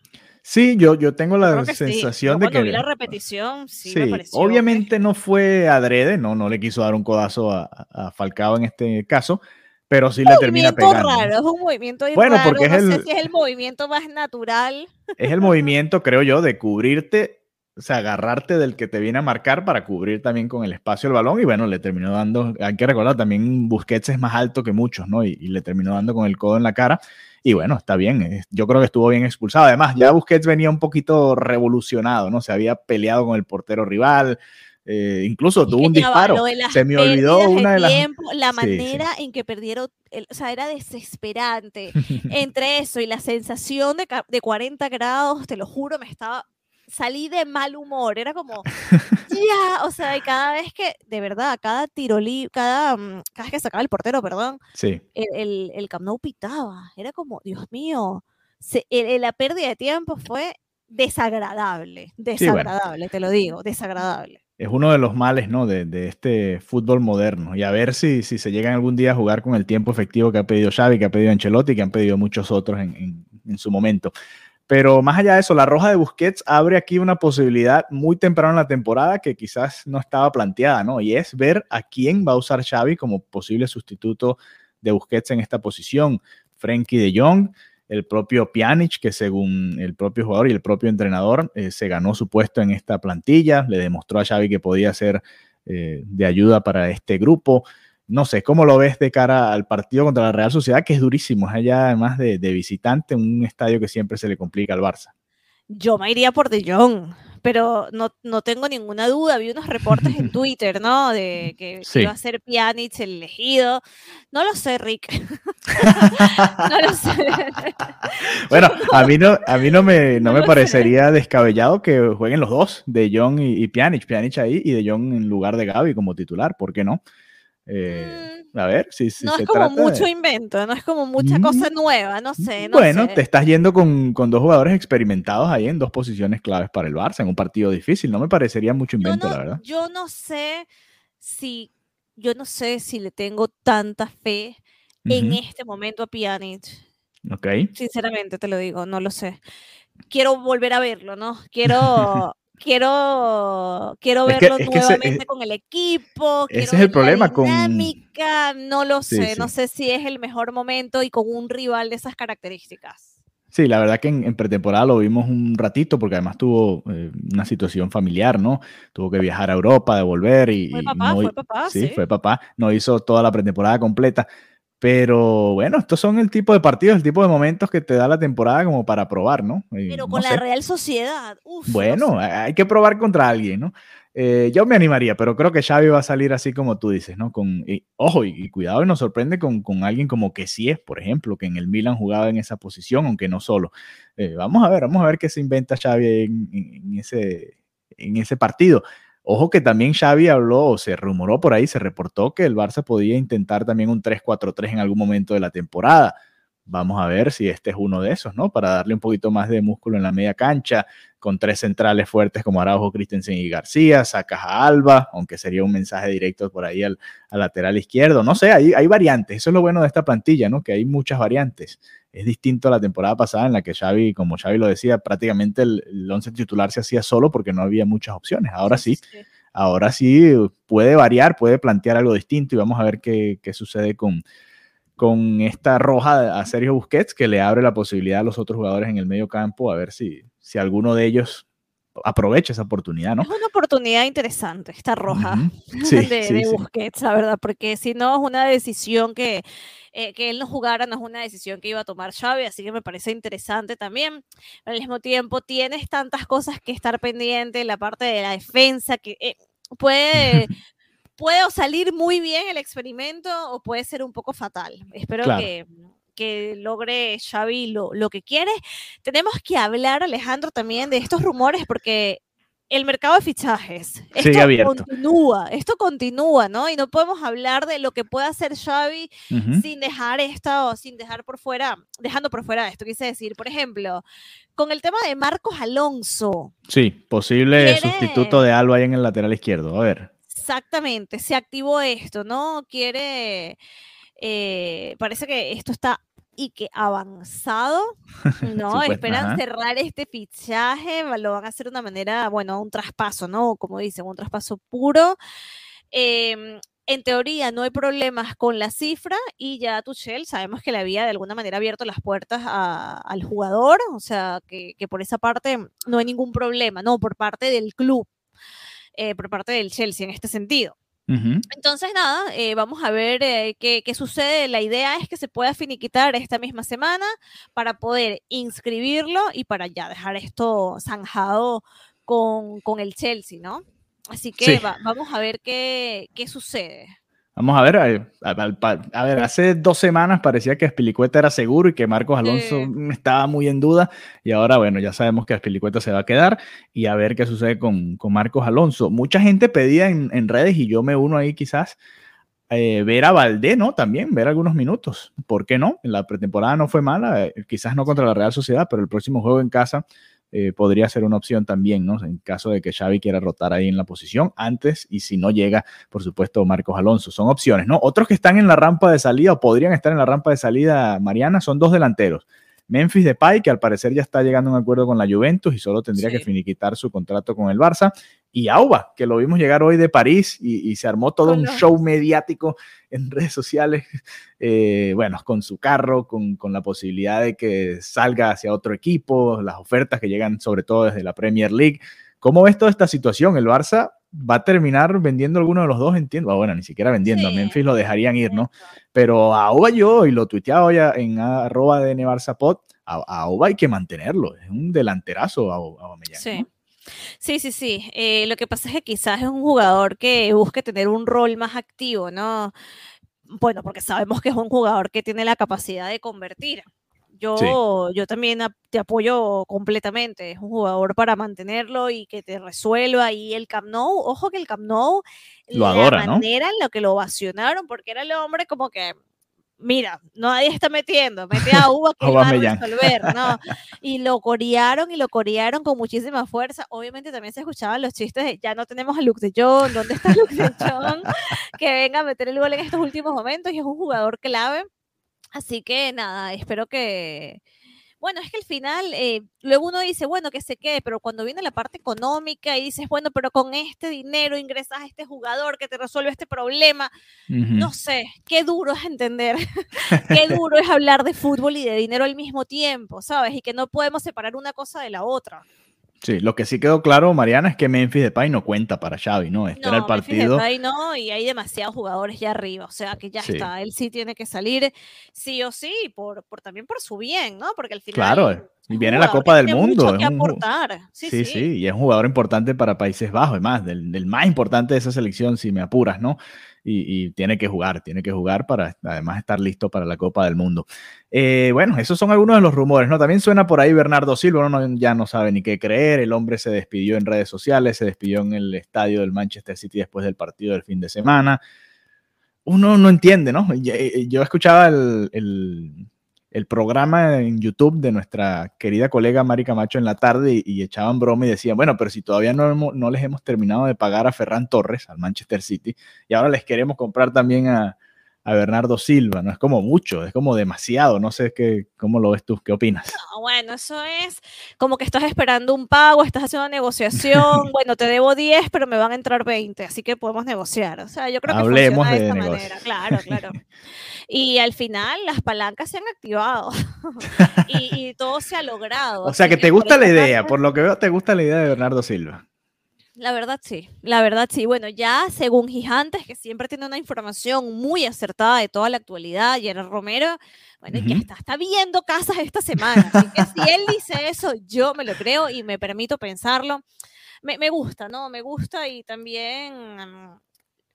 [0.41, 2.61] Sí, yo, yo tengo la sensación de que.
[2.63, 3.93] Vi la repetición, sí,
[4.31, 8.63] Obviamente no fue adrede, no, no le quiso dar un codazo a, a Falcao en
[8.63, 9.41] este caso,
[9.89, 11.09] pero sí le termina pegando.
[11.09, 14.87] Raro, es un movimiento bueno, porque es el, es el movimiento más natural.
[15.17, 17.38] Es el movimiento, creo yo, de cubrirte
[17.79, 21.07] o sea, agarrarte del que te viene a marcar para cubrir también con el espacio
[21.07, 24.63] el balón y bueno, le terminó dando, hay que recordar también Busquets es más alto
[24.63, 25.23] que muchos, ¿no?
[25.23, 26.99] Y, le terminó dando con el codo en la cara
[27.41, 29.65] y bueno, está bien, yo creo que estuvo bien expulsado.
[29.65, 32.41] Además, ya Busquets venía un poquito revolucionado, ¿no?
[32.41, 34.39] Se había peleado con el portero rival,
[34.85, 36.35] eh, incluso tuvo un disparo.
[36.71, 37.93] Se me olvidó una de las.
[38.33, 39.87] la manera en que perdieron,
[40.29, 41.93] o sea, era desesperante.
[42.29, 46.45] Entre eso y la sensación de, de 40 grados, te lo juro, me estaba
[46.89, 48.63] salí de mal humor, era como,
[49.29, 52.17] ya, o sea, y cada vez que, de verdad, cada tiro
[52.51, 55.01] cada, mm, cada vez que sacaba el portero, perdón, sí.
[55.13, 58.23] el, el, el Camp Nou pitaba, era como, Dios mío,
[59.19, 60.55] la pérdida de tiempo fue
[60.87, 64.41] desagradable, desagradable, te lo digo, desagradable.
[64.57, 65.65] Es uno de los males, ¿no?
[65.65, 67.55] De, de, este fútbol moderno.
[67.55, 70.33] Y a ver si, si se llegan algún día a jugar con el tiempo efectivo
[70.33, 73.25] que ha pedido Xavi, que ha pedido Ancelotti, que han pedido muchos otros en, en,
[73.47, 74.11] en su momento.
[74.69, 78.51] Pero más allá de eso, la roja de Busquets abre aquí una posibilidad muy temprano
[78.51, 81.01] en la temporada que quizás no estaba planteada, ¿no?
[81.01, 84.37] Y es ver a quién va a usar Xavi como posible sustituto
[84.79, 86.21] de Busquets en esta posición.
[86.55, 87.49] Frenkie de Jong,
[87.87, 92.13] el propio Pjanic, que según el propio jugador y el propio entrenador eh, se ganó
[92.13, 95.23] su puesto en esta plantilla, le demostró a Xavi que podía ser
[95.65, 97.63] eh, de ayuda para este grupo
[98.09, 100.99] no sé, ¿cómo lo ves de cara al partido contra la Real Sociedad, que es
[100.99, 105.13] durísimo, es allá además de, visitante, un estadio que siempre se le complica al Barça?
[105.67, 109.37] Yo me iría por De Jong, pero no, no tengo ninguna duda.
[109.37, 111.11] Vi unos reportes en Twitter, ¿no?
[111.11, 113.81] De que iba a ser Pjanic el elegido.
[114.31, 115.13] No lo sé, Rick.
[116.69, 117.11] no lo sé.
[118.49, 122.49] bueno, a mí no, a mí no me, no, me parecería descabellado que jueguen los
[122.49, 124.07] dos, De Jong y, y Pjanic.
[124.07, 127.03] Pjanic ahí y De Jong en lugar de Gaby como titular, ¿por qué no?
[127.71, 131.69] Eh, mm, a ver, si, no es como mucho invento, no es como mucha cosa
[131.69, 132.67] mm, nueva, no sé.
[132.71, 136.95] bueno, te estás yendo con, dos jugadores experimentados ahí en dos posiciones claves para el
[136.95, 138.09] Barça, en un partido difícil.
[138.11, 139.59] No me parecería mucho invento, la verdad.
[139.63, 140.67] Yo no sé
[141.19, 141.71] si,
[142.15, 144.57] yo no sé si le tengo tanta fe
[145.05, 146.63] en este momento a Pjanic.
[147.31, 147.47] Ok.
[147.73, 149.39] Sinceramente te lo digo, no lo sé.
[150.09, 151.37] Quiero volver a verlo, ¿no?
[151.51, 156.45] Quiero quiero, quiero verlo nuevamente con el equipo.
[156.49, 157.45] Ese es el problema con.
[157.45, 161.89] Dinámica, no lo sé, no sé si es el mejor momento y con un rival
[161.89, 163.19] de esas características.
[163.49, 167.45] Sí, la verdad que en, pretemporada lo vimos un ratito porque además tuvo eh, una
[167.45, 168.59] situación familiar, ¿no?
[168.93, 170.69] Tuvo que viajar a Europa, devolver y...
[170.69, 171.69] Fue papá, fue papá.
[171.69, 172.39] Sí, fue papá.
[172.57, 174.27] No hizo toda la pretemporada completa.
[174.79, 178.07] Pero bueno, estos son el tipo de partidos, el tipo de momentos que te da
[178.07, 179.65] la temporada como para probar, ¿no?
[179.69, 181.37] Pero con la Real Sociedad.
[181.43, 183.73] Uf, bueno, hay que probar contra alguien, ¿no?
[184.13, 187.17] Eh, yo me animaría, pero creo que Xavi va a salir así como tú dices,
[187.17, 187.31] ¿no?
[187.31, 187.63] Con,
[187.95, 191.45] ojo, y, cuidado, y nos sorprende con, alguien como que sí es, por ejemplo, que
[191.45, 193.71] en el Milan jugaba en esa posición, aunque no solo.
[194.17, 197.57] Eh, vamos a ver, vamos a ver qué se inventa Xavi en, ese,
[197.97, 198.83] en ese partido.
[199.31, 202.83] Ojo que también Xavi habló, o se rumoró por ahí, se reportó que el Barça
[202.83, 206.15] podía intentar también un 3-4-3 en algún momento de la temporada.
[206.69, 208.51] Vamos a ver si este es uno de esos, ¿no?
[208.51, 210.85] Para darle un poquito más de músculo en la media cancha,
[211.19, 215.71] con tres centrales fuertes como Araujo, Christensen y García, sacas a Alba, aunque sería un
[215.71, 216.97] mensaje directo por ahí al,
[217.31, 218.23] lateral izquierdo.
[218.23, 219.37] No sé, hay, hay variantes.
[219.37, 220.63] Eso es lo bueno de esta plantilla, ¿no?
[220.63, 221.79] Que hay muchas variantes
[222.11, 225.61] es distinto a la temporada pasada en la que Xavi, como Xavi lo decía, prácticamente
[225.61, 228.51] el, el once titular se hacía solo porque no había muchas opciones.
[228.53, 228.97] Ahora sí,
[229.53, 230.33] ahora sí
[230.65, 234.23] puede variar, puede plantear algo distinto y vamos a ver qué, sucede con,
[234.99, 238.89] con esta roja a Sergio Busquets que le abre la posibilidad a los otros jugadores
[238.89, 241.47] en el medio campo a ver si, si alguno de ellos
[242.03, 243.21] aprovecha esa oportunidad, ¿no?
[243.21, 245.37] Es una oportunidad interesante, esta roja
[245.71, 249.41] de, Busquets, la verdad, porque si no es una decisión que,
[249.93, 252.61] eh, que él no jugara, no es una decisión que iba a tomar Xavi, así
[252.61, 254.25] que me parece interesante también.
[254.65, 259.15] Al mismo tiempo, tienes tantas cosas que estar pendiente, la parte de la defensa, que
[259.21, 259.35] eh,
[259.77, 260.47] puede...
[261.19, 264.85] puede salir muy bien el experimento o puede ser un poco fatal.
[264.93, 265.67] Espero que,
[266.15, 268.51] que logre Xavi lo, lo que quiere.
[269.03, 272.21] Tenemos que hablar, Alejandro, también de estos rumores porque
[272.69, 274.03] el mercado de fichajes.
[274.13, 276.69] Esto continúa, esto continúa, ¿no?
[276.69, 279.09] Y no podemos hablar de lo que puede hacer Xavi
[279.61, 284.03] sin dejar esto, sin dejar por fuera, dejando por fuera esto, quise decir, por ejemplo,
[284.55, 286.53] con el tema de Marcos Alonso.
[286.67, 290.18] Sí, posible sustituto de Alba ahí en el lateral izquierdo, a ver.
[290.49, 292.63] Exactamente, se activó esto, ¿no?
[292.67, 293.59] Quiere,
[294.19, 296.01] eh, parece que esto está
[296.35, 297.79] y que avanzado,
[298.55, 298.81] ¿no?
[298.81, 303.57] Esperan cerrar este fichaje, lo van a hacer de una manera, bueno, un traspaso, ¿no?
[303.57, 305.17] Como dicen, un traspaso puro.
[305.91, 310.79] Em, en teoría no hay problemas con la cifra y ya Tuchel sabemos que le
[310.79, 315.59] había de alguna manera abierto las puertas al jugador, o sea, que, por esa parte
[315.85, 316.97] no hay ningún problema, ¿no?
[316.97, 318.07] Por parte del club,
[319.01, 320.75] eh, por parte del Chelsea en este sentido.
[321.07, 324.49] Entonces, nada, eh, vamos a ver eh, qué, sucede.
[324.49, 327.05] La idea es que se pueda finiquitar esta misma semana
[327.53, 331.63] para poder inscribirlo y para ya dejar esto zanjado
[332.03, 333.63] con, el Chelsea, ¿no?
[334.09, 336.98] Así que vamos a ver qué, qué sucede.
[337.39, 341.87] Vamos a ver, a, ver, hace dos semanas parecía que Espilicueta era seguro y que
[341.87, 343.89] Marcos Alonso estaba muy en duda
[344.25, 346.37] y ahora, bueno, ya sabemos que Espilicueta se va a quedar
[346.73, 348.89] y a ver qué sucede con, Marcos Alonso.
[348.89, 351.77] Mucha gente pedía en, redes y yo me uno ahí quizás
[352.49, 353.73] eh, ver a Valdé, ¿no?
[353.73, 355.13] También, ver algunos minutos.
[355.25, 355.79] ¿Por qué no?
[355.81, 359.21] La pretemporada no fue mala, eh, quizás no contra la Real Sociedad, pero el próximo
[359.21, 359.85] juego en casa
[360.31, 362.03] eh, podría ser una opción también, ¿no?
[362.03, 365.31] En caso de que Xavi quiera rotar ahí en la posición antes y si no
[365.31, 367.11] llega, por supuesto, Marcos Alonso.
[367.11, 367.79] Son opciones, ¿no?
[367.81, 370.37] Otros que están en la rampa de salida o podrían estar en la rampa de
[370.37, 372.27] salida, Mariana, son dos delanteros.
[372.69, 375.57] Memphis Depay, que al parecer ya está llegando a un acuerdo con la Juventus y
[375.57, 377.91] solo tendría que finiquitar su contrato con el Barça.
[378.31, 381.79] Y Auba, que lo vimos llegar hoy de París y, se armó todo un show
[381.79, 382.55] mediático
[382.91, 383.85] en redes sociales,
[384.39, 389.41] eh, bueno, con su carro, con, con, la posibilidad de que salga hacia otro equipo,
[389.41, 391.79] las ofertas que llegan sobre todo desde la Premier League.
[392.19, 393.35] ¿Cómo ves toda esta situación?
[393.37, 396.31] El Barça va a terminar vendiendo alguno de los dos, entiendo.
[396.31, 398.51] Ah, bueno, ni siquiera vendiendo, a Memphis lo dejarían ir, ¿no?
[398.91, 403.47] Pero a Oba yo, y lo tuiteaba ya en arroba de Nevarsapot, a, a Oba
[403.47, 406.45] hay que mantenerlo, es un delanterazo a, Sí.
[407.19, 407.89] Sí, sí, sí.
[407.93, 411.37] Eh, lo que pasa es que quizás es un jugador que busque tener un rol
[411.37, 412.53] más activo, ¿no?
[413.23, 416.63] Bueno, porque sabemos que es un jugador que tiene la capacidad de convertir.
[417.19, 420.31] Yo, yo también te apoyo completamente.
[420.31, 423.11] Es un jugador para mantenerlo y que te resuelva.
[423.11, 425.01] Y el Camp Nou, ojo que el Camp Nou,
[425.49, 428.93] lo adora, la manera en la que lo ovacionaron, porque era el hombre como que
[429.59, 433.37] mira, nadie está metiendo, mete a Uva que va a resolver, ¿no?
[433.81, 436.65] Y lo corearon y lo corearon con muchísima fuerza.
[436.69, 439.93] Obviamente también se escuchaban los chistes de ya no tenemos a Luke de John, ¿dónde
[439.93, 441.01] está Luke de John?
[441.57, 444.65] que venga a meter el gol en estos últimos momentos y es un jugador clave.
[445.31, 447.41] Así que nada, espero que,
[447.99, 451.25] bueno, es que al final, eh, luego uno dice, bueno, que se quede, pero cuando
[451.25, 455.57] viene la parte económica y dices, bueno, pero con este dinero ingresas a este jugador
[455.57, 456.91] que te resuelve este problema,
[457.27, 459.35] no sé, qué duro es entender,
[460.07, 463.33] qué duro es hablar de fútbol y de dinero al mismo tiempo, ¿sabes?
[463.33, 465.43] Y que no podemos separar una cosa de la otra.
[466.01, 469.29] Sí, lo que sí quedó claro, Mariana, es que Memphis Depay no cuenta para Xavi,
[469.31, 469.47] ¿no?
[469.47, 470.37] Este era el partido.
[470.37, 473.61] Memphis Depay no, y hay demasiados jugadores ya arriba, o sea que ya está.
[473.61, 474.73] Él sí tiene que salir
[475.11, 477.47] sí o sí, por, por también por su bien, ¿no?
[477.55, 477.95] Porque al final.
[477.95, 479.97] Claro, y viene la Copa del Mundo.
[479.97, 480.79] Que aportar.
[480.91, 484.25] Sí sí, sí, y es un jugador importante para Países Bajos, además, del, del más
[484.25, 486.17] importante de esa selección, si me apuras, ¿no?
[486.63, 490.35] y, tiene que jugar, tiene que jugar para además estar listo para la Copa del
[490.35, 490.65] Mundo.
[491.11, 492.99] Eh, bueno, esos son algunos de los rumores, ¿no?
[492.99, 496.37] También suena por ahí Bernardo Silva, uno ya no sabe ni qué creer, el hombre
[496.37, 500.15] se despidió en redes sociales, se despidió en el estadio del Manchester City después del
[500.15, 501.41] partido del fin de semana.
[502.43, 503.47] Uno no entiende, ¿no?
[503.53, 505.87] Eh, yo escuchaba el el
[506.47, 511.25] programa en YouTube de nuestra querida colega Mari Camacho en la tarde y, echaban broma
[511.25, 514.47] y decían, bueno, pero si todavía no, no les hemos terminado de pagar a Ferran
[514.47, 515.75] Torres, al Manchester City,
[516.07, 517.77] y ahora les queremos comprar también a,
[518.33, 522.23] Bernardo Silva, no es como mucho, es como demasiado, no sé qué, cómo lo ves
[522.23, 522.93] tú, qué opinas.
[523.21, 524.21] bueno, eso es
[524.57, 528.67] como que estás esperando un pago, estás haciendo una negociación, bueno, te debo 10, pero
[528.67, 531.87] me van a entrar 20, así que podemos negociar, o sea, yo creo que Hablemos
[531.87, 533.31] funciona de, esta manera, claro, claro.
[534.11, 536.49] Y al final las palancas se han activado
[537.47, 539.03] y, todo se ha logrado.
[539.03, 541.37] O sea, que te gusta la idea, por lo que veo, te gusta la idea
[541.37, 542.28] de Bernardo Silva.
[542.99, 544.45] La verdad sí, la verdad sí.
[544.45, 549.39] Bueno, ya según Gigantes, que siempre tiene una información muy acertada de toda la actualidad,
[549.39, 550.17] Gerard Romero,
[550.59, 552.91] bueno, que hasta está viendo casas esta semana.
[552.93, 556.61] Así que si él dice eso, yo me lo creo y me permito pensarlo.
[557.21, 558.09] Me, me gusta, ¿no?
[558.09, 560.19] Me gusta y también mm,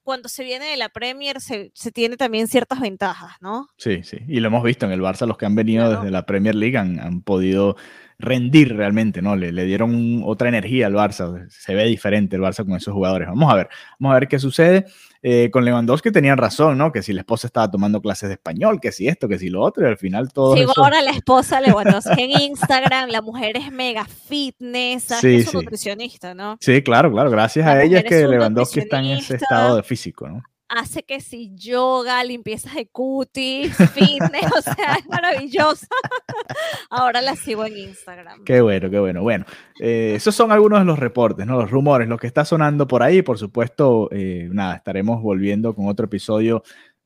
[0.01, 3.67] cuando se viene de la Premier se, se, tiene también ciertas ventajas, ¿no?
[3.77, 4.17] Sí, sí.
[4.27, 6.77] Y lo hemos visto en el Barça, los que han venido desde la Premier League
[6.77, 7.75] han, han podido
[8.17, 9.35] rendir realmente, ¿no?
[9.35, 13.27] Le, le dieron otra energía al Barça, se ve diferente el Barça con esos jugadores.
[13.27, 14.85] Vamos a ver, vamos a ver qué sucede.
[15.27, 16.91] Eh, con Lewandowski tenían razón, ¿no?
[16.91, 19.63] Que si la esposa estaba tomando clases de español, que si esto, que si lo
[19.63, 20.55] otro, y al final todo.
[20.55, 26.57] Sí, ahora la esposa Lewandowski en Instagram, la mujer es mega fitness, es nutricionista, ¿no?
[26.61, 27.31] Sí, claro, claro.
[27.31, 30.43] Gracias a ella es que Lewandowski está en ese estado de físico, ¿no?
[30.69, 35.87] Hace que si yoga, limpieza de cutis, fitness, o sea, es maravilloso.
[36.89, 38.43] Ahora la sigo en Instagram.
[38.43, 39.21] Qué bueno, qué bueno.
[39.21, 39.45] Bueno,
[39.79, 41.57] eh, esos son algunos de los reportes, ¿no?
[41.57, 43.21] Los rumores, lo que está sonando por ahí.
[43.21, 46.63] Por supuesto, eh, nada, estaremos volviendo con otro episodio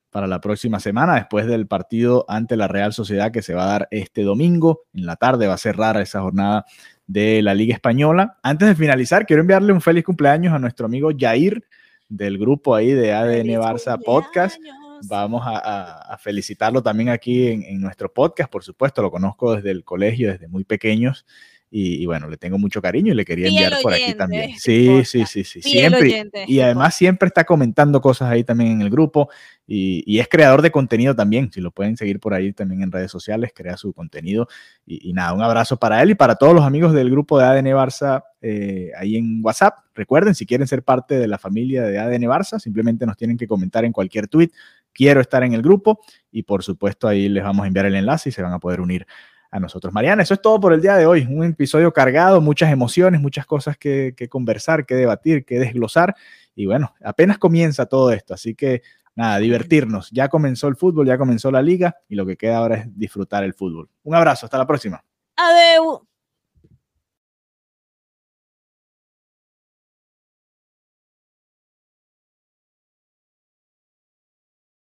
[0.09, 3.67] para la próxima semana, después del partido ante la Real Sociedad que se va a
[3.67, 4.81] dar este domingo.
[4.93, 6.65] En la tarde va a ser rara esa jornada
[7.05, 8.37] de la Liga Española.
[8.41, 11.63] Antes de finalizar, quiero enviarle un feliz cumpleaños a nuestro amigo Jair
[12.09, 14.59] del grupo ahí de ADN Barça Podcast.
[15.07, 20.31] Vamos a, felicitarlo también aquí en, nuestro podcast, por supuesto, lo conozco desde el colegio,
[20.31, 21.25] desde muy pequeños.
[21.71, 24.51] Y, bueno, le tengo mucho cariño y le quería enviar por aquí también.
[24.59, 25.61] Sí, sí, sí, sí.
[25.61, 26.29] Siempre.
[26.47, 29.29] Y además siempre está comentando cosas ahí también en el grupo
[29.67, 31.51] y, es creador de contenido también.
[31.51, 34.47] Si lo pueden seguir por ahí también en redes sociales, crea su contenido.
[34.85, 37.67] Y, nada, un abrazo para él y para todos los amigos del grupo de ADN
[37.67, 39.77] Barça eh, ahí en WhatsApp.
[39.93, 43.47] Recuerden, si quieren ser parte de la familia de ADN Barça, simplemente nos tienen que
[43.47, 44.49] comentar en cualquier tweet.
[44.91, 45.99] Quiero estar en el grupo
[46.31, 48.81] y por supuesto ahí les vamos a enviar el enlace y se van a poder
[48.81, 49.05] unir
[49.51, 49.93] a nosotros.
[49.93, 51.27] Mariana, eso es todo por el día de hoy.
[51.29, 56.15] Un episodio cargado, muchas emociones, muchas cosas que, que conversar, que debatir, que desglosar.
[56.55, 58.81] Y bueno, apenas comienza todo esto, así que
[59.15, 60.09] nada, divertirnos.
[60.11, 63.43] Ya comenzó el fútbol, ya comenzó la liga y lo que queda ahora es disfrutar
[63.43, 63.89] el fútbol.
[64.03, 65.03] Un abrazo, hasta la próxima.
[65.35, 66.08] Adeu.